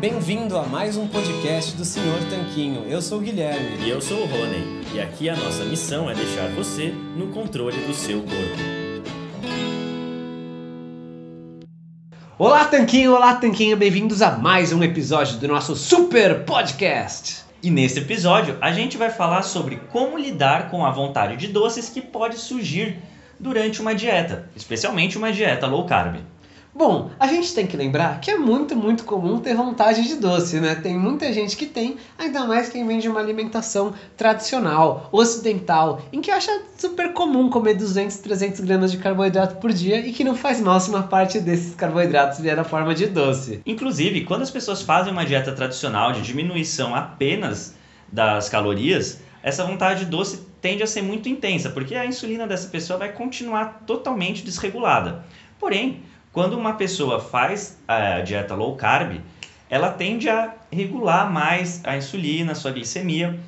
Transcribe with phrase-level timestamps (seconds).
[0.00, 2.86] Bem-vindo a mais um podcast do Senhor Tanquinho.
[2.88, 3.84] Eu sou o Guilherme.
[3.84, 4.80] E eu sou o Rony.
[4.94, 8.56] E aqui a nossa missão é deixar você no controle do seu corpo.
[12.38, 13.14] Olá, Tanquinho!
[13.14, 13.76] Olá, Tanquinho!
[13.76, 17.42] Bem-vindos a mais um episódio do nosso Super Podcast.
[17.62, 21.90] E nesse episódio a gente vai falar sobre como lidar com a vontade de doces
[21.90, 22.96] que pode surgir
[23.38, 26.20] durante uma dieta, especialmente uma dieta low carb.
[26.80, 30.58] Bom, a gente tem que lembrar que é muito, muito comum ter vontade de doce,
[30.60, 30.74] né?
[30.74, 36.22] Tem muita gente que tem, ainda mais quem vem de uma alimentação tradicional, ocidental, em
[36.22, 40.34] que acha super comum comer 200, 300 gramas de carboidrato por dia e que não
[40.34, 43.60] faz mal se uma parte desses carboidratos vier na forma de doce.
[43.66, 47.74] Inclusive, quando as pessoas fazem uma dieta tradicional de diminuição apenas
[48.10, 52.68] das calorias, essa vontade de doce tende a ser muito intensa, porque a insulina dessa
[52.68, 55.26] pessoa vai continuar totalmente desregulada.
[55.58, 59.20] Porém, quando uma pessoa faz a dieta low carb,
[59.68, 63.38] ela tende a regular mais a insulina, a sua glicemia,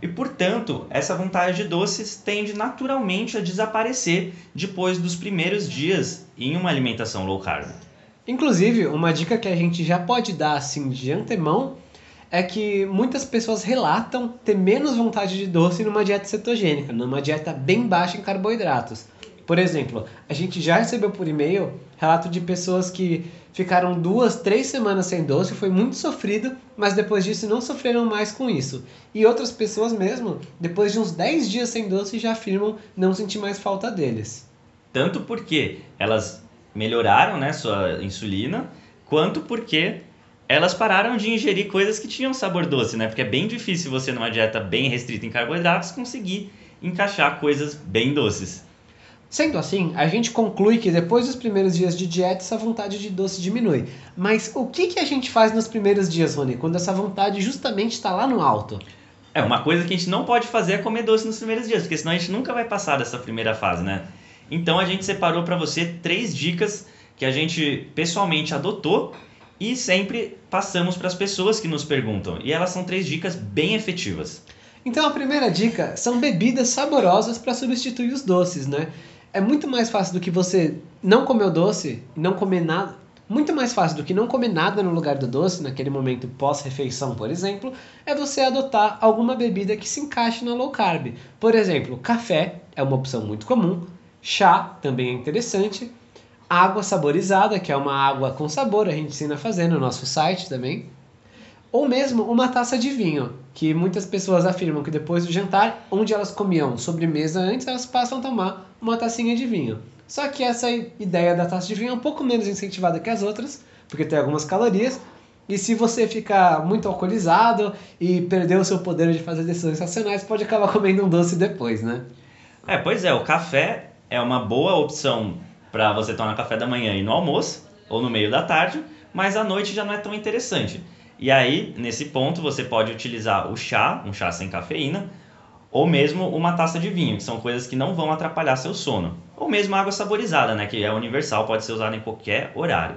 [0.00, 6.56] e portanto, essa vontade de doces tende naturalmente a desaparecer depois dos primeiros dias em
[6.56, 7.68] uma alimentação low carb.
[8.28, 11.76] Inclusive, uma dica que a gente já pode dar assim de antemão
[12.30, 17.52] é que muitas pessoas relatam ter menos vontade de doce numa dieta cetogênica, numa dieta
[17.52, 19.06] bem baixa em carboidratos.
[19.46, 24.66] Por exemplo, a gente já recebeu por e-mail relato de pessoas que ficaram duas, três
[24.66, 28.84] semanas sem doce, foi muito sofrido, mas depois disso não sofreram mais com isso.
[29.14, 33.38] E outras pessoas mesmo, depois de uns 10 dias sem doce, já afirmam não sentir
[33.38, 34.46] mais falta deles.
[34.92, 36.42] Tanto porque elas
[36.74, 38.68] melhoraram né, sua insulina,
[39.06, 40.00] quanto porque
[40.48, 43.06] elas pararam de ingerir coisas que tinham sabor doce, né?
[43.06, 46.52] Porque é bem difícil você, numa dieta bem restrita em carboidratos, conseguir
[46.82, 48.65] encaixar coisas bem doces.
[49.28, 53.10] Sendo assim, a gente conclui que depois dos primeiros dias de dieta, essa vontade de
[53.10, 53.86] doce diminui.
[54.16, 57.92] Mas o que, que a gente faz nos primeiros dias, Rony, quando essa vontade justamente
[57.92, 58.78] está lá no alto?
[59.34, 61.82] É, uma coisa que a gente não pode fazer é comer doce nos primeiros dias,
[61.82, 64.06] porque senão a gente nunca vai passar dessa primeira fase, né?
[64.50, 69.14] Então a gente separou para você três dicas que a gente pessoalmente adotou
[69.58, 72.38] e sempre passamos para as pessoas que nos perguntam.
[72.42, 74.42] E elas são três dicas bem efetivas.
[74.84, 78.88] Então a primeira dica são bebidas saborosas para substituir os doces, né?
[79.36, 82.96] É muito mais fácil do que você não comer o doce, não comer nada.
[83.28, 87.14] Muito mais fácil do que não comer nada no lugar do doce, naquele momento pós-refeição,
[87.14, 87.70] por exemplo,
[88.06, 91.12] é você adotar alguma bebida que se encaixe na low carb.
[91.38, 93.82] Por exemplo, café é uma opção muito comum,
[94.22, 95.92] chá também é interessante,
[96.48, 100.06] água saborizada, que é uma água com sabor, a gente ensina a fazer no nosso
[100.06, 100.86] site também,
[101.70, 106.14] ou mesmo uma taça de vinho, que muitas pessoas afirmam que depois do jantar, onde
[106.14, 109.78] elas comiam sobremesa antes, elas passam a tomar uma tacinha de vinho.
[110.06, 113.22] Só que essa ideia da taça de vinho é um pouco menos incentivada que as
[113.22, 115.00] outras, porque tem algumas calorias.
[115.48, 120.24] E se você ficar muito alcoolizado e perder o seu poder de fazer decisões racionais,
[120.24, 122.02] pode acabar comendo um doce depois, né?
[122.66, 125.38] É, pois é, o café é uma boa opção
[125.70, 128.82] para você tomar café da manhã e no almoço, ou no meio da tarde,
[129.12, 130.82] mas à noite já não é tão interessante.
[131.18, 135.08] E aí, nesse ponto, você pode utilizar o chá, um chá sem cafeína,
[135.70, 139.16] ou mesmo uma taça de vinho, que são coisas que não vão atrapalhar seu sono.
[139.36, 142.96] Ou mesmo água saborizada, né, que é universal, pode ser usada em qualquer horário.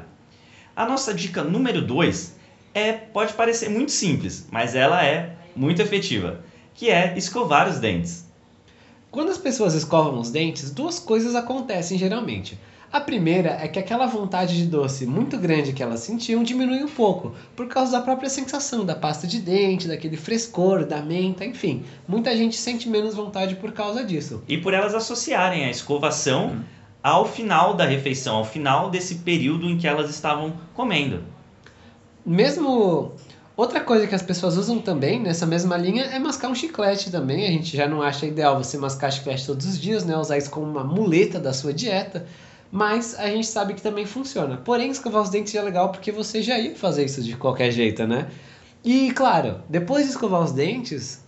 [0.75, 2.38] A nossa dica número 2
[2.74, 6.42] é, pode parecer muito simples, mas ela é muito efetiva,
[6.74, 8.30] que é escovar os dentes.
[9.12, 12.60] Quando as pessoas escovam os dentes, duas coisas acontecem geralmente.
[12.91, 16.88] A primeira é que aquela vontade de doce muito grande que elas sentiam diminui um
[16.88, 21.83] pouco, por causa da própria sensação da pasta de dente, daquele frescor, da menta, enfim.
[22.07, 24.41] Muita gente sente menos vontade por causa disso.
[24.47, 26.65] E por elas associarem a escovação
[27.03, 31.24] ao final da refeição, ao final desse período em que elas estavam comendo.
[32.25, 33.13] Mesmo
[33.59, 37.45] Outra coisa que as pessoas usam também nessa mesma linha é mascar um chiclete também.
[37.45, 40.18] A gente já não acha ideal você mascar chiclete todos os dias, né?
[40.18, 42.25] Usar isso como uma muleta da sua dieta.
[42.71, 44.57] Mas a gente sabe que também funciona.
[44.57, 48.06] Porém, escovar os dentes é legal porque você já ia fazer isso de qualquer jeito,
[48.06, 48.30] né?
[48.83, 51.21] E claro, depois de escovar os dentes,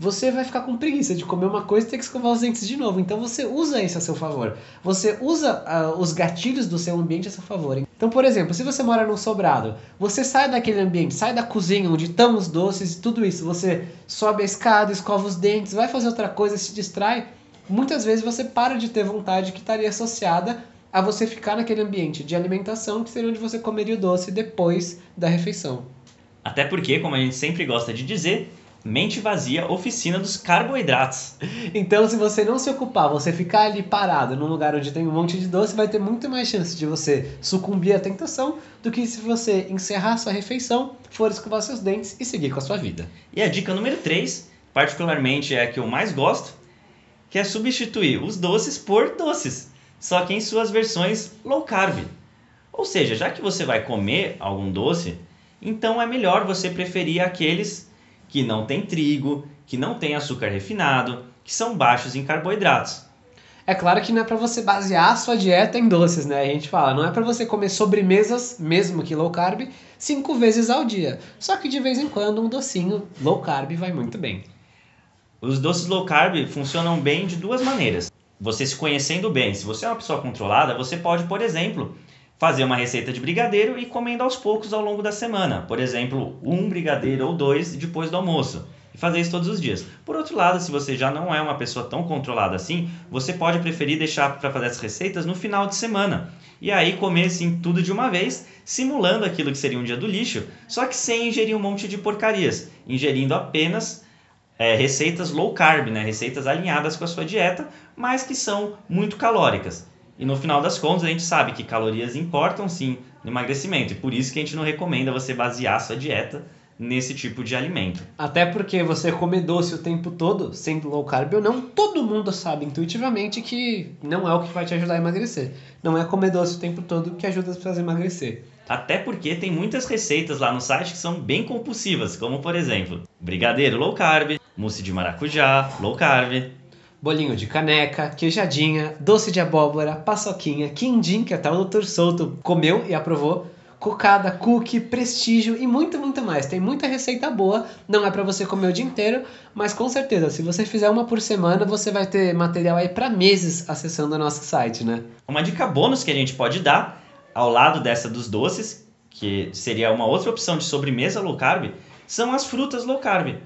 [0.00, 2.66] você vai ficar com preguiça de comer uma coisa e ter que escovar os dentes
[2.66, 2.98] de novo.
[2.98, 4.56] Então você usa isso a seu favor.
[4.82, 7.76] Você usa uh, os gatilhos do seu ambiente a seu favor.
[7.78, 11.90] Então, por exemplo, se você mora num sobrado, você sai daquele ambiente, sai da cozinha
[11.90, 15.86] onde estão os doces e tudo isso, você sobe a escada, escova os dentes, vai
[15.86, 17.28] fazer outra coisa, se distrai.
[17.68, 22.24] Muitas vezes você para de ter vontade que estaria associada a você ficar naquele ambiente
[22.24, 25.84] de alimentação que seria onde você comeria o doce depois da refeição.
[26.44, 28.52] Até porque, como a gente sempre gosta de dizer,
[28.82, 31.34] Mente vazia, oficina dos carboidratos.
[31.74, 35.12] Então, se você não se ocupar, você ficar ali parado num lugar onde tem um
[35.12, 39.06] monte de doce, vai ter muito mais chance de você sucumbir à tentação do que
[39.06, 43.08] se você encerrar sua refeição, for escovar seus dentes e seguir com a sua vida.
[43.34, 46.54] E a dica número 3, particularmente é a que eu mais gosto,
[47.28, 49.69] que é substituir os doces por doces,
[50.00, 51.98] só que em suas versões low carb.
[52.72, 55.18] Ou seja, já que você vai comer algum doce,
[55.60, 57.88] então é melhor você preferir aqueles
[58.26, 63.04] que não tem trigo, que não tem açúcar refinado, que são baixos em carboidratos.
[63.66, 66.40] É claro que não é para você basear a sua dieta em doces, né?
[66.40, 69.68] A gente fala, não é para você comer sobremesas, mesmo que low carb,
[69.98, 71.20] cinco vezes ao dia.
[71.38, 74.44] Só que de vez em quando um docinho low carb vai muito bem.
[75.40, 78.10] Os doces low carb funcionam bem de duas maneiras.
[78.40, 81.94] Você se conhecendo bem, se você é uma pessoa controlada, você pode, por exemplo,
[82.38, 85.60] fazer uma receita de brigadeiro e comendo aos poucos ao longo da semana.
[85.68, 88.66] Por exemplo, um brigadeiro ou dois depois do almoço.
[88.94, 89.84] E fazer isso todos os dias.
[90.06, 93.58] Por outro lado, se você já não é uma pessoa tão controlada assim, você pode
[93.58, 96.32] preferir deixar para fazer as receitas no final de semana.
[96.62, 100.06] E aí comer assim tudo de uma vez, simulando aquilo que seria um dia do
[100.06, 104.02] lixo, só que sem ingerir um monte de porcarias, ingerindo apenas
[104.60, 106.04] é, receitas low carb, né?
[106.04, 107.66] receitas alinhadas com a sua dieta,
[107.96, 109.88] mas que são muito calóricas.
[110.18, 113.94] E no final das contas, a gente sabe que calorias importam sim no emagrecimento.
[113.94, 116.44] E por isso que a gente não recomenda você basear a sua dieta
[116.78, 118.02] nesse tipo de alimento.
[118.18, 122.30] Até porque você comer doce o tempo todo, sendo low carb ou não, todo mundo
[122.30, 125.52] sabe intuitivamente que não é o que vai te ajudar a emagrecer.
[125.82, 128.44] Não é comer doce o tempo todo que ajuda as pessoas a emagrecer.
[128.70, 133.02] Até porque tem muitas receitas lá no site que são bem compulsivas, como por exemplo,
[133.18, 136.52] brigadeiro low carb, mousse de maracujá low carb,
[137.02, 141.82] bolinho de caneca, queijadinha, doce de abóbora, paçoquinha, quindim, que até o Dr.
[141.82, 143.48] Souto comeu e aprovou,
[143.80, 146.46] cocada, cookie, prestígio e muito, muito mais.
[146.46, 150.30] Tem muita receita boa, não é para você comer o dia inteiro, mas com certeza,
[150.30, 154.18] se você fizer uma por semana, você vai ter material aí para meses acessando o
[154.18, 155.02] nosso site, né?
[155.26, 156.99] Uma dica bônus que a gente pode dar
[157.34, 161.72] ao lado dessa dos doces, que seria uma outra opção de sobremesa low carb,
[162.06, 163.36] são as frutas low carb.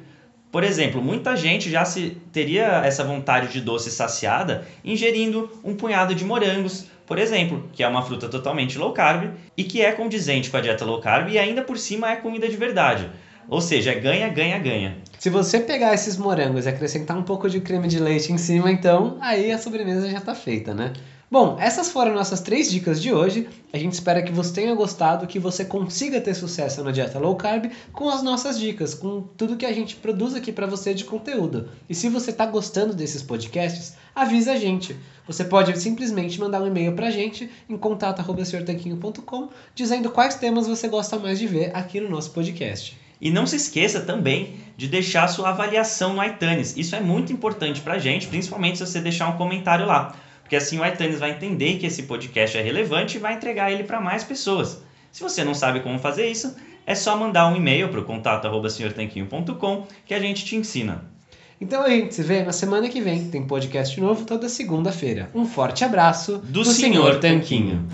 [0.50, 6.14] Por exemplo, muita gente já se teria essa vontade de doce saciada ingerindo um punhado
[6.14, 10.50] de morangos, por exemplo, que é uma fruta totalmente low carb e que é condizente
[10.50, 13.10] com a dieta low carb e ainda por cima é comida de verdade.
[13.48, 14.96] Ou seja, é ganha, ganha, ganha.
[15.18, 18.70] Se você pegar esses morangos e acrescentar um pouco de creme de leite em cima,
[18.70, 20.92] então aí a sobremesa já está feita, né?
[21.34, 23.48] Bom, essas foram nossas três dicas de hoje.
[23.72, 27.34] A gente espera que você tenha gostado, que você consiga ter sucesso na dieta low
[27.34, 31.02] carb com as nossas dicas, com tudo que a gente produz aqui para você de
[31.02, 31.70] conteúdo.
[31.90, 34.96] E se você está gostando desses podcasts, avisa a gente.
[35.26, 40.86] Você pode simplesmente mandar um e-mail para a gente em contato@senhortanquinho.com dizendo quais temas você
[40.86, 42.96] gosta mais de ver aqui no nosso podcast.
[43.20, 46.76] E não se esqueça também de deixar sua avaliação no iTunes.
[46.76, 50.14] Isso é muito importante para a gente, principalmente se você deixar um comentário lá
[50.44, 53.82] porque assim o iTunes vai entender que esse podcast é relevante e vai entregar ele
[53.82, 54.82] para mais pessoas.
[55.10, 56.54] Se você não sabe como fazer isso,
[56.86, 61.10] é só mandar um e-mail para o contato@senhortanquinho.com que a gente te ensina.
[61.58, 63.30] Então a gente se vê na semana que vem.
[63.30, 65.30] Tem podcast novo toda segunda-feira.
[65.34, 67.88] Um forte abraço do, do Senhor, Senhor Tanquinho.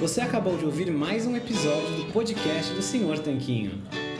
[0.00, 3.82] Você acabou de ouvir mais um episódio do podcast do Senhor Tanquinho.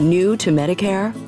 [0.00, 1.27] New to Medicare?